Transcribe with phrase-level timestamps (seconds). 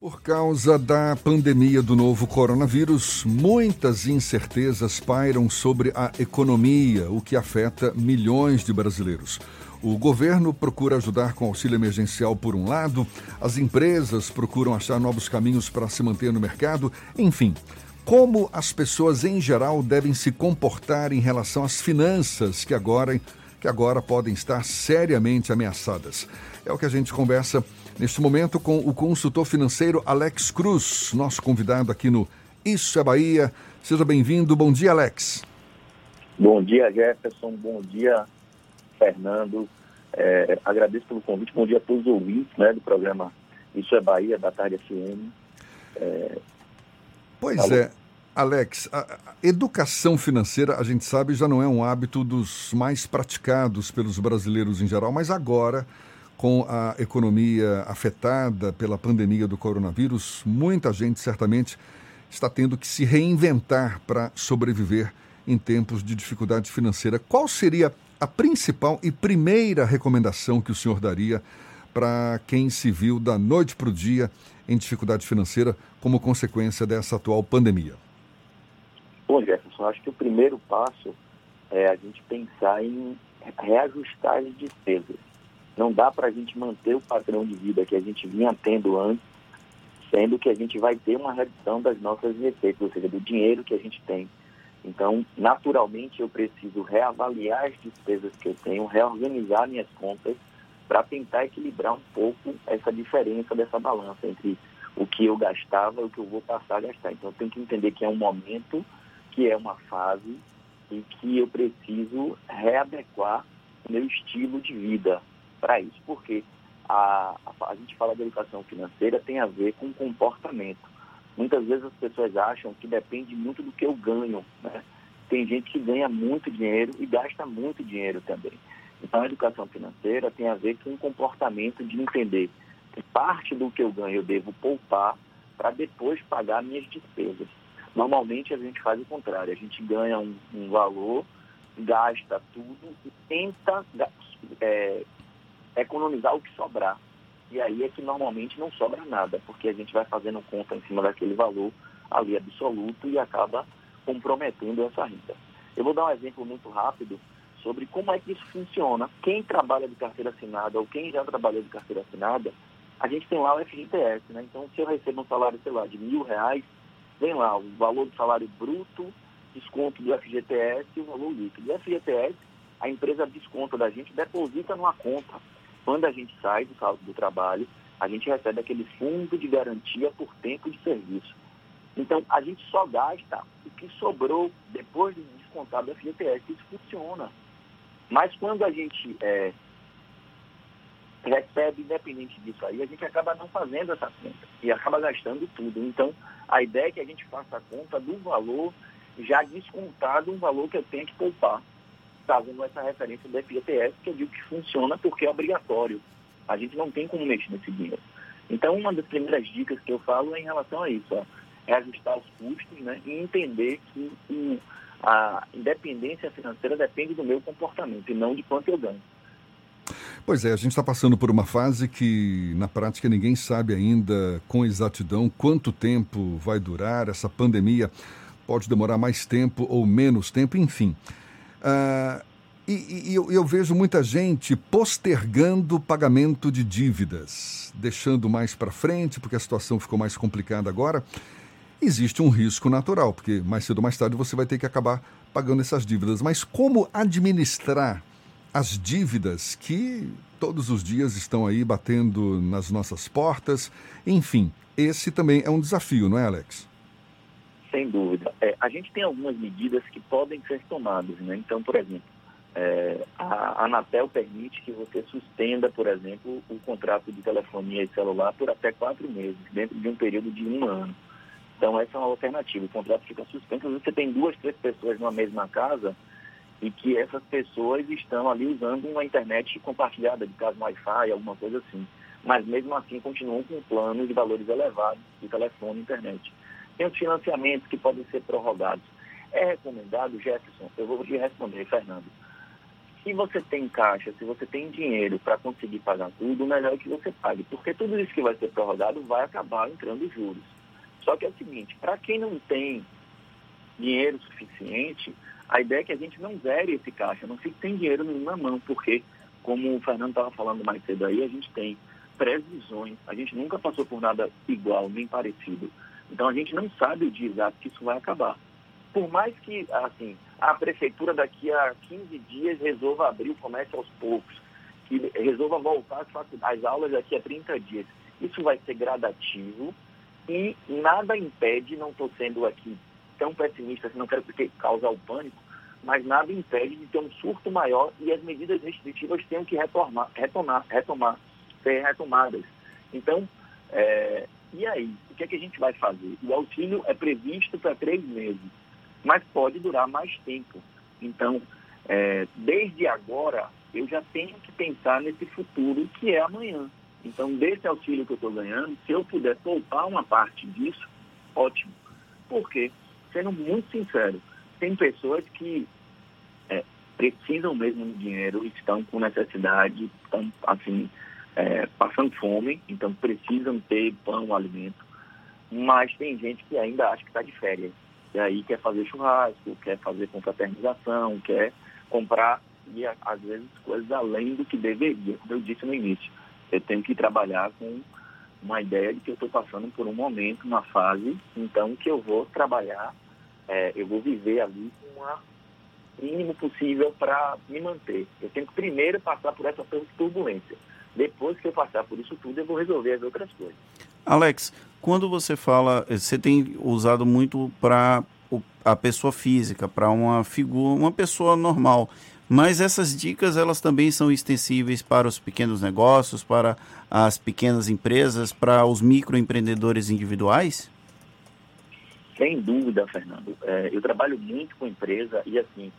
[0.00, 7.36] Por causa da pandemia do novo coronavírus, muitas incertezas pairam sobre a economia, o que
[7.36, 9.38] afeta milhões de brasileiros.
[9.82, 13.06] O governo procura ajudar com auxílio emergencial por um lado,
[13.42, 17.54] as empresas procuram achar novos caminhos para se manter no mercado, enfim.
[18.02, 23.20] Como as pessoas em geral devem se comportar em relação às finanças que agora,
[23.60, 26.26] que agora podem estar seriamente ameaçadas?
[26.64, 27.62] É o que a gente conversa
[27.98, 32.26] neste momento com o consultor financeiro Alex Cruz, nosso convidado aqui no
[32.64, 33.52] Isso é Bahia.
[33.82, 34.56] Seja bem-vindo.
[34.56, 35.42] Bom dia, Alex.
[36.38, 37.52] Bom dia, Jefferson.
[37.52, 38.24] Bom dia,
[38.98, 39.68] Fernando.
[40.14, 41.52] É, agradeço pelo convite.
[41.52, 43.30] Bom dia a todos os ouvintes né, do programa
[43.74, 45.28] Isso é Bahia, da Tarde FM.
[45.96, 46.38] É...
[47.38, 47.74] Pois Alô?
[47.74, 47.90] é.
[48.40, 53.90] Alex, a educação financeira, a gente sabe, já não é um hábito dos mais praticados
[53.90, 55.86] pelos brasileiros em geral, mas agora
[56.38, 61.78] com a economia afetada pela pandemia do coronavírus, muita gente certamente
[62.30, 65.12] está tendo que se reinventar para sobreviver
[65.46, 67.18] em tempos de dificuldade financeira.
[67.18, 71.42] Qual seria a principal e primeira recomendação que o senhor daria
[71.92, 74.30] para quem se viu da noite para o dia
[74.66, 77.92] em dificuldade financeira como consequência dessa atual pandemia?
[79.30, 81.14] Bom, Jefferson, acho que o primeiro passo
[81.70, 83.16] é a gente pensar em
[83.62, 85.14] reajustar as despesas.
[85.76, 88.98] Não dá para a gente manter o padrão de vida que a gente vinha tendo
[88.98, 89.24] antes,
[90.10, 93.62] sendo que a gente vai ter uma redução das nossas receitas, ou seja, do dinheiro
[93.62, 94.28] que a gente tem.
[94.84, 100.36] Então, naturalmente, eu preciso reavaliar as despesas que eu tenho, reorganizar minhas contas
[100.88, 104.58] para tentar equilibrar um pouco essa diferença dessa balança entre
[104.96, 107.12] o que eu gastava e o que eu vou passar a gastar.
[107.12, 108.84] Então, eu tenho que entender que é um momento,
[109.30, 110.38] que é uma fase
[110.90, 113.44] e que eu preciso readequar
[113.88, 115.20] meu estilo de vida,
[115.60, 116.42] para isso, porque
[116.88, 120.88] a, a, a, gente fala de educação financeira tem a ver com comportamento.
[121.36, 124.44] Muitas vezes as pessoas acham que depende muito do que eu ganho.
[124.62, 124.82] Né?
[125.28, 128.52] Tem gente que ganha muito dinheiro e gasta muito dinheiro também.
[129.02, 132.50] Então a educação financeira tem a ver com o comportamento de entender
[132.92, 135.16] que parte do que eu ganho eu devo poupar
[135.56, 137.46] para depois pagar minhas despesas.
[137.94, 141.24] Normalmente a gente faz o contrário, a gente ganha um, um valor,
[141.78, 143.84] gasta tudo e tenta
[144.60, 145.04] é,
[145.76, 146.98] economizar o que sobrar.
[147.50, 150.82] E aí é que normalmente não sobra nada, porque a gente vai fazendo conta em
[150.82, 151.72] cima daquele valor
[152.10, 153.66] ali absoluto e acaba
[154.06, 155.34] comprometendo essa renda.
[155.76, 157.18] Eu vou dar um exemplo muito rápido
[157.62, 159.10] sobre como é que isso funciona.
[159.22, 162.52] Quem trabalha de carteira assinada ou quem já trabalhou de carteira assinada,
[162.98, 164.42] a gente tem lá o FGTS, né?
[164.42, 166.62] Então, se eu recebo um salário, sei lá, de mil reais,
[167.20, 169.12] vem lá o valor do salário bruto,
[169.54, 171.72] desconto do FGTS e o valor líquido.
[171.72, 172.34] O FGTS,
[172.80, 175.40] a empresa desconta da gente, deposita numa conta
[175.84, 180.32] quando a gente sai do, do trabalho, a gente recebe aquele fundo de garantia por
[180.36, 181.34] tempo de serviço.
[181.96, 186.42] Então, a gente só gasta o que sobrou depois de descontar do FGTS.
[186.48, 187.30] Isso funciona.
[188.08, 189.52] Mas quando a gente é,
[191.24, 195.80] recebe, independente disso aí, a gente acaba não fazendo essa conta e acaba gastando tudo.
[195.80, 196.14] Então,
[196.48, 198.72] a ideia é que a gente faça a conta do valor
[199.18, 201.62] já descontado, um valor que eu tenho que poupar
[202.26, 206.00] fazendo essa referência do FGTS, que eu digo que funciona porque é obrigatório.
[206.46, 208.00] A gente não tem como mexer nesse dinheiro.
[208.48, 211.24] Então, uma das primeiras dicas que eu falo é em relação a isso, ó,
[211.66, 214.58] é ajustar os custos né, e entender que um,
[215.02, 219.00] a independência financeira depende do meu comportamento e não de quanto eu ganho.
[220.30, 224.40] Pois é, a gente está passando por uma fase que, na prática, ninguém sabe ainda
[224.46, 227.08] com exatidão quanto tempo vai durar.
[227.08, 227.90] Essa pandemia
[228.46, 230.94] pode demorar mais tempo ou menos tempo, enfim.
[231.60, 232.24] Uh,
[232.68, 238.70] e, e eu, eu, vejo muita gente postergando o pagamento de dívidas, deixando mais para
[238.70, 241.02] frente, porque a situação ficou mais complicada agora.
[241.82, 245.02] Existe um risco natural, porque mais cedo ou mais tarde você vai ter que acabar
[245.34, 246.22] pagando essas dívidas.
[246.22, 248.00] Mas como administrar
[248.52, 253.70] as dívidas que todos os dias estão aí batendo nas nossas portas?
[254.06, 256.68] Enfim, esse também é um desafio, não é, Alex?
[257.70, 258.32] Sem dúvida.
[258.40, 261.16] É, a gente tem algumas medidas que podem ser tomadas.
[261.20, 261.36] Né?
[261.36, 262.02] Então, por exemplo,
[262.54, 268.32] é, a Anatel permite que você suspenda, por exemplo, o contrato de telefonia e celular
[268.32, 270.94] por até quatro meses, dentro de um período de um ano.
[271.56, 272.64] Então, essa é uma alternativa.
[272.64, 273.66] O contrato fica suspenso.
[273.66, 275.94] Às vezes você tem duas, três pessoas numa mesma casa
[276.62, 281.58] e que essas pessoas estão ali usando uma internet compartilhada, de caso Wi-Fi, alguma coisa
[281.58, 281.86] assim.
[282.22, 286.32] Mas, mesmo assim, continuam com planos de valores elevados de telefone e internet.
[286.76, 288.84] Tem os financiamentos que podem ser prorrogados.
[289.32, 292.04] É recomendado, Jefferson, eu vou te responder, Fernando.
[293.02, 296.76] se você tem caixa, se você tem dinheiro para conseguir pagar tudo, o melhor é
[296.76, 300.42] que você pague, porque tudo isso que vai ser prorrogado vai acabar entrando juros.
[301.02, 302.84] Só que é o seguinte, para quem não tem
[303.78, 305.14] dinheiro suficiente,
[305.50, 308.36] a ideia é que a gente não zere esse caixa, não fique sem dinheiro na
[308.36, 309.02] mão, porque,
[309.42, 311.76] como o Fernando estava falando mais cedo aí, a gente tem
[312.16, 315.68] previsões, a gente nunca passou por nada igual, nem parecido.
[316.10, 318.38] Então a gente não sabe o dia exato que isso vai acabar.
[318.92, 323.88] Por mais que, assim, a prefeitura daqui a 15 dias resolva abrir o comércio aos
[323.98, 324.40] poucos,
[324.86, 326.06] que resolva voltar
[326.42, 327.86] às aulas daqui a 30 dias.
[328.20, 329.74] Isso vai ser gradativo
[330.28, 332.76] e nada impede, não estou sendo aqui
[333.20, 334.24] tão pessimista, assim, não quero
[334.58, 335.36] causar o pânico,
[335.84, 340.10] mas nada impede de ter um surto maior e as medidas restritivas tenham que retomar,
[340.14, 341.16] retomar, retomar
[341.62, 342.42] ser retomadas.
[342.92, 343.28] Então,
[343.70, 344.92] é, e aí?
[345.10, 346.16] O que é que a gente vai fazer?
[346.24, 348.40] O auxílio é previsto para três meses
[349.04, 350.62] mas pode durar mais tempo.
[351.00, 351.40] Então,
[351.88, 356.70] é, desde agora, eu já tenho que pensar nesse futuro que é amanhã.
[357.04, 360.86] Então, desse auxílio que eu estou ganhando, se eu puder poupar uma parte disso,
[361.34, 361.72] ótimo.
[362.28, 362.70] Por quê?
[363.12, 364.20] Sendo muito sincero,
[364.58, 365.66] tem pessoas que
[366.48, 366.64] é,
[366.96, 370.88] precisam mesmo de dinheiro, estão com necessidade, estão, assim,
[371.36, 374.84] é, passando fome, então precisam ter pão, alimento.
[375.50, 377.72] Mas tem gente que ainda acha que está de férias.
[378.14, 381.52] E aí quer fazer churrasco, quer fazer confraternização, quer
[381.88, 382.40] comprar,
[382.74, 385.16] e às vezes coisas além do que deveria.
[385.18, 386.10] Como eu disse no início,
[386.52, 387.80] eu tenho que trabalhar com
[388.42, 392.00] uma ideia de que eu estou passando por um momento, uma fase, então que eu
[392.00, 392.94] vou trabalhar,
[393.48, 395.18] é, eu vou viver ali com o
[396.00, 398.06] mínimo possível para me manter.
[398.20, 399.64] Eu tenho que primeiro passar por essa
[399.96, 400.56] turbulência.
[400.96, 403.56] Depois que eu passar por isso tudo, eu vou resolver as outras coisas.
[404.04, 408.02] Alex, quando você fala, você tem usado muito para
[408.64, 411.90] a pessoa física, para uma figura, uma pessoa normal.
[412.32, 416.56] Mas essas dicas elas também são extensíveis para os pequenos negócios, para
[416.88, 420.70] as pequenas empresas, para os microempreendedores individuais?
[422.16, 423.36] Sem dúvida, Fernando.
[423.42, 425.72] É, eu trabalho muito com empresa e assim,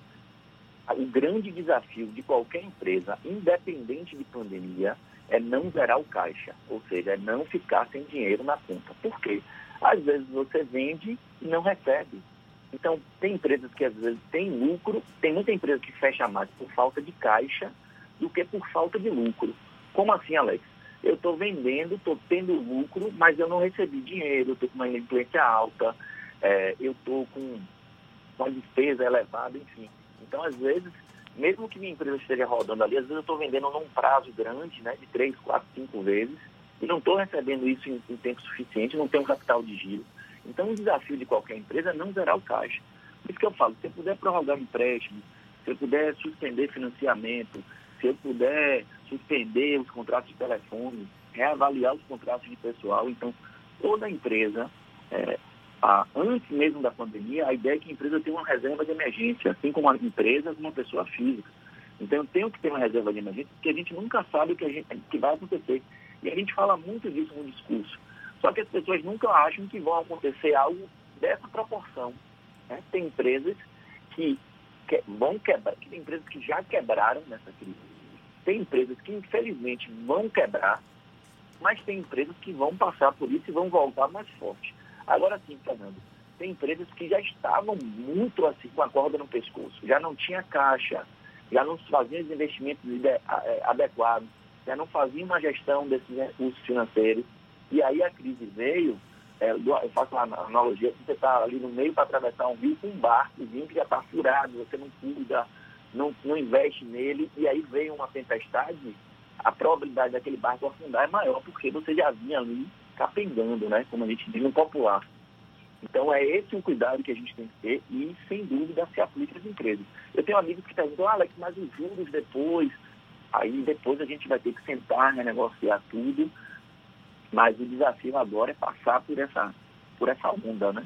[0.89, 4.97] o grande desafio de qualquer empresa, independente de pandemia,
[5.29, 8.93] é não zerar o caixa, ou seja, é não ficar sem dinheiro na conta.
[9.01, 9.41] Por quê?
[9.81, 12.21] Às vezes você vende e não recebe.
[12.73, 16.69] Então, tem empresas que às vezes têm lucro, tem muita empresa que fecha mais por
[16.71, 17.71] falta de caixa
[18.19, 19.53] do que por falta de lucro.
[19.93, 20.63] Como assim, Alex?
[21.03, 25.43] Eu estou vendendo, estou tendo lucro, mas eu não recebi dinheiro, estou com uma inadimplência
[25.43, 25.95] alta,
[26.41, 27.59] é, eu estou com
[28.37, 29.89] uma despesa elevada, enfim.
[30.21, 30.91] Então, às vezes,
[31.35, 34.81] mesmo que minha empresa esteja rodando ali, às vezes eu estou vendendo num prazo grande,
[34.81, 36.37] né, de três, quatro, cinco vezes,
[36.81, 40.05] e não estou recebendo isso em, em, tempo suficiente, não tenho capital de giro.
[40.45, 42.81] Então, o desafio de qualquer empresa é não zerar o caixa.
[43.21, 45.21] Por isso que eu falo, se eu puder prorrogar empréstimo,
[45.63, 47.63] se eu puder suspender financiamento,
[47.99, 53.33] se eu puder suspender os contratos de telefone, reavaliar os contratos de pessoal, então
[53.79, 54.69] toda empresa
[55.11, 55.37] é,
[55.81, 58.91] ah, antes mesmo da pandemia, a ideia é que a empresa tenha uma reserva de
[58.91, 61.49] emergência, assim como a empresa, uma pessoa física.
[61.99, 64.55] Então, eu tenho que ter uma reserva de emergência, porque a gente nunca sabe o
[64.55, 65.81] que, a gente, que vai acontecer.
[66.23, 67.99] E a gente fala muito disso no discurso.
[68.41, 70.89] Só que as pessoas nunca acham que vão acontecer algo
[71.19, 72.13] dessa proporção.
[72.67, 72.81] Né?
[72.91, 73.55] Tem empresas
[74.15, 74.37] que,
[74.87, 77.75] que vão quebrar, tem empresas que já quebraram nessa crise.
[78.43, 80.81] Tem empresas que, infelizmente, vão quebrar,
[81.61, 84.73] mas tem empresas que vão passar por isso e vão voltar mais fortes.
[85.05, 85.95] Agora sim, Fernando,
[86.39, 90.41] tem empresas que já estavam muito assim com a corda no pescoço, já não tinha
[90.41, 91.05] caixa,
[91.51, 93.21] já não faziam os investimentos é,
[93.63, 94.27] adequados,
[94.65, 97.25] já não faziam uma gestão desses recursos financeiros.
[97.71, 98.99] E aí a crise veio,
[99.39, 102.87] é, eu faço uma analogia, você está ali no meio para atravessar um rio com
[102.87, 105.47] um barcozinho que já está furado, você não cuida,
[105.93, 108.95] não, não investe nele, e aí veio uma tempestade,
[109.39, 113.85] a probabilidade daquele barco afundar é maior, porque você já vinha ali capengando, né?
[113.89, 115.01] Como a gente diz no popular.
[115.81, 119.01] Então é esse o cuidado que a gente tem que ter e, sem dúvida, se
[119.01, 119.85] aplica às empresas.
[120.13, 122.71] Eu tenho amigos que perguntam, ah, Alex, mas os juros depois,
[123.33, 126.29] aí depois a gente vai ter que sentar, renegociar tudo,
[127.31, 129.53] mas o desafio agora é passar por essa,
[129.97, 130.85] por essa onda, né?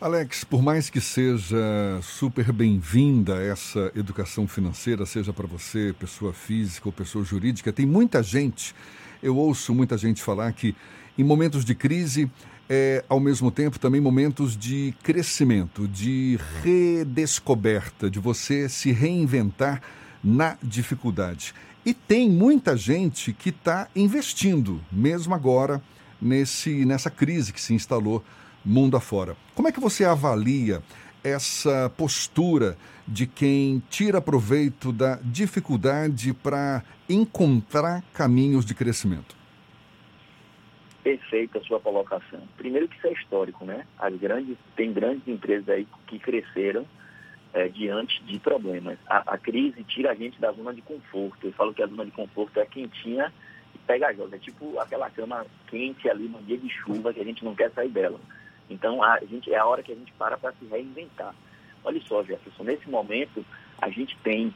[0.00, 1.56] Alex, por mais que seja
[2.02, 8.20] super bem-vinda essa educação financeira, seja para você, pessoa física ou pessoa jurídica, tem muita
[8.20, 8.74] gente,
[9.22, 10.74] eu ouço muita gente falar que
[11.16, 12.28] em momentos de crise,
[12.68, 19.80] é, ao mesmo tempo também momentos de crescimento, de redescoberta, de você se reinventar
[20.22, 21.54] na dificuldade.
[21.84, 25.82] E tem muita gente que está investindo, mesmo agora,
[26.20, 28.22] nesse, nessa crise que se instalou
[28.64, 29.36] mundo afora.
[29.54, 30.80] Como é que você avalia
[31.24, 39.36] essa postura de quem tira proveito da dificuldade para encontrar caminhos de crescimento?
[41.02, 42.40] Perfeita a sua colocação.
[42.56, 43.84] Primeiro que isso é histórico, né?
[43.98, 46.86] As grandes, tem grandes empresas aí que cresceram
[47.52, 48.98] é, diante de problemas.
[49.06, 51.46] A, a, crise tira a gente da zona de conforto.
[51.46, 53.32] Eu falo que a zona de conforto é quentinha
[53.74, 54.36] e pegajosa.
[54.36, 57.70] É tipo aquela cama quente ali no dia de chuva que a gente não quer
[57.72, 58.18] sair dela.
[58.70, 61.34] Então a gente, é a hora que a gente para para se reinventar.
[61.84, 63.44] Olha só, Jefferson, nesse momento
[63.80, 64.54] a gente tem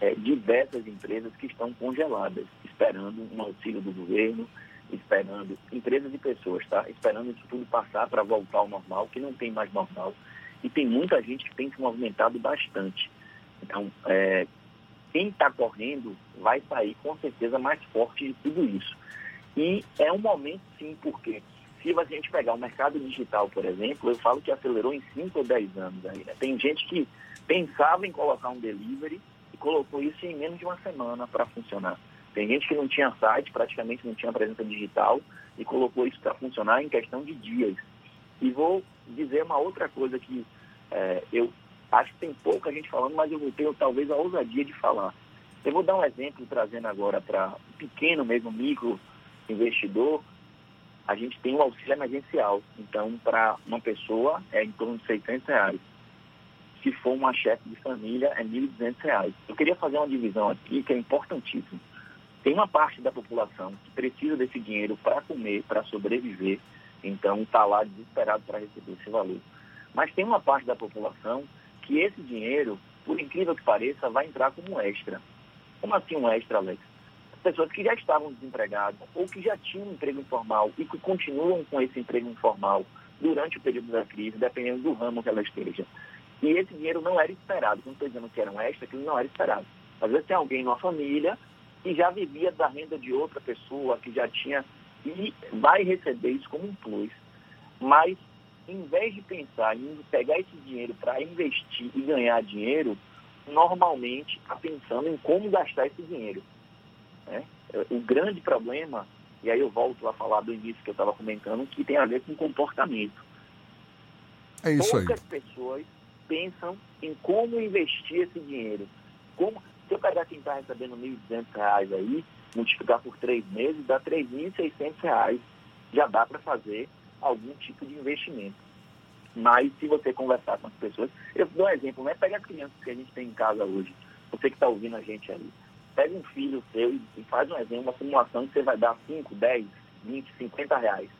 [0.00, 4.48] é, diversas empresas que estão congeladas, esperando um auxílio do governo,
[4.92, 6.84] esperando, empresas e pessoas, tá?
[6.88, 10.14] Esperando isso tudo passar para voltar ao normal, que não tem mais normal.
[10.62, 13.10] E tem muita gente que tem se movimentado bastante.
[13.62, 14.46] Então, é,
[15.12, 18.96] quem está correndo vai sair com certeza mais forte de tudo isso.
[19.56, 21.42] E é um momento, sim, porque
[21.82, 25.38] se a gente pegar o mercado digital, por exemplo, eu falo que acelerou em 5
[25.38, 26.24] ou 10 anos aí.
[26.24, 26.34] Né?
[26.38, 27.06] Tem gente que
[27.46, 29.20] pensava em colocar um delivery
[29.54, 31.98] e colocou isso em menos de uma semana para funcionar.
[32.34, 35.20] Tem gente que não tinha site, praticamente não tinha presença digital
[35.56, 37.76] e colocou isso para funcionar em questão de dias.
[38.40, 40.44] E vou dizer uma outra coisa que
[40.90, 41.52] é, eu
[41.90, 45.14] acho que tem pouca gente falando, mas eu vou ter talvez a ousadia de falar.
[45.64, 49.00] Eu vou dar um exemplo trazendo agora para um pequeno mesmo, micro
[49.48, 50.22] investidor,
[51.06, 52.62] a gente tem o auxílio emergencial.
[52.78, 55.80] Então, para uma pessoa é em torno de 600 reais.
[56.82, 59.34] Se for uma chefe de família, é 1.200 reais.
[59.48, 61.80] Eu queria fazer uma divisão aqui que é importantíssima.
[62.42, 66.60] Tem uma parte da população que precisa desse dinheiro para comer, para sobreviver,
[67.02, 69.38] então está lá desesperado para receber esse valor.
[69.94, 71.44] Mas tem uma parte da população
[71.82, 75.20] que esse dinheiro, por incrível que pareça, vai entrar como extra.
[75.80, 76.80] Como assim um extra, Alex?
[77.42, 81.64] Pessoas que já estavam desempregadas ou que já tinham um emprego informal e que continuam
[81.64, 82.84] com esse emprego informal
[83.20, 85.86] durante o período da crise, dependendo do ramo que ela esteja.
[86.42, 87.82] E esse dinheiro não era esperado.
[87.86, 89.64] Não estou dizendo que era um extra, que não era esperado.
[90.00, 91.38] Às vezes tem alguém numa família
[91.82, 94.64] que já vivia da renda de outra pessoa, que já tinha,
[95.04, 97.10] e vai receber isso como um plus.
[97.80, 98.16] Mas,
[98.68, 102.96] em vez de pensar em pegar esse dinheiro para investir e ganhar dinheiro,
[103.46, 106.42] normalmente está pensando em como gastar esse dinheiro.
[107.26, 107.44] Né?
[107.90, 109.06] O grande problema,
[109.42, 112.06] e aí eu volto a falar do início que eu estava comentando, que tem a
[112.06, 113.24] ver com comportamento.
[114.62, 115.40] É isso Poucas aí.
[115.40, 115.86] pessoas
[116.26, 118.88] pensam em como investir esse dinheiro.
[119.36, 122.24] Como, se eu pegar quem está recebendo R$ 1.200 aí,
[122.56, 125.38] multiplicar por três meses, dá R$ 3.600.
[125.92, 126.88] Já dá para fazer
[127.20, 128.56] algum tipo de investimento.
[129.34, 132.76] Mas se você conversar com as pessoas, eu dou um exemplo, não é pegar crianças
[132.82, 133.94] que a gente tem em casa hoje,
[134.30, 135.52] você que está ouvindo a gente ali.
[135.94, 139.34] Pega um filho seu e faz um exemplo, uma simulação que você vai dar 5,
[139.34, 139.66] 10,
[140.04, 141.10] 20, 50 reais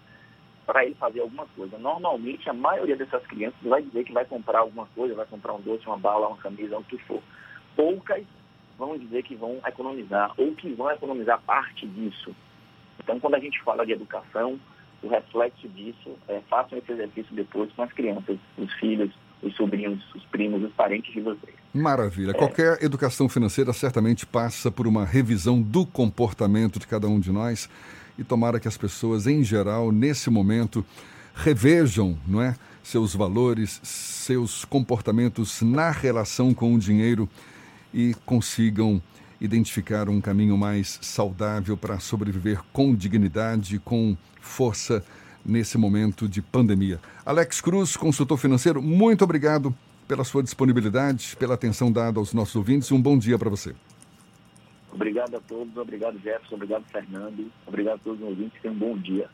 [0.65, 1.79] para ele fazer alguma coisa.
[1.79, 5.61] Normalmente, a maioria dessas crianças vai dizer que vai comprar alguma coisa, vai comprar um
[5.61, 7.23] doce, uma bala, uma camisa, o que for.
[7.77, 8.25] Poucas
[8.79, 12.35] vão dizer que vão economizar ou que vão economizar parte disso.
[13.03, 14.59] Então, quando a gente fala de educação,
[15.03, 19.11] o reflexo disso é façam esse exercício depois com as crianças, os filhos,
[19.43, 21.55] os sobrinhos, os primos, os parentes de vocês.
[21.73, 22.31] Maravilha.
[22.31, 22.35] É.
[22.35, 27.69] Qualquer educação financeira certamente passa por uma revisão do comportamento de cada um de nós
[28.19, 30.85] e tomara que as pessoas, em geral, nesse momento,
[31.35, 37.29] revejam, não é, seus valores, seus comportamentos na relação com o dinheiro
[37.93, 39.03] e consigam
[39.41, 45.05] identificar um caminho mais saudável para sobreviver com dignidade, com força
[45.45, 46.99] nesse momento de pandemia.
[47.25, 49.75] Alex Cruz, consultor financeiro, muito obrigado
[50.09, 52.91] pela sua disponibilidade, pela atenção dada aos nossos ouvintes.
[52.93, 53.75] Um bom dia para você.
[54.93, 58.97] Obrigado a todos, obrigado Jefferson, obrigado Fernando, obrigado a todos os ouvintes, tenham um bom
[58.97, 59.29] dia.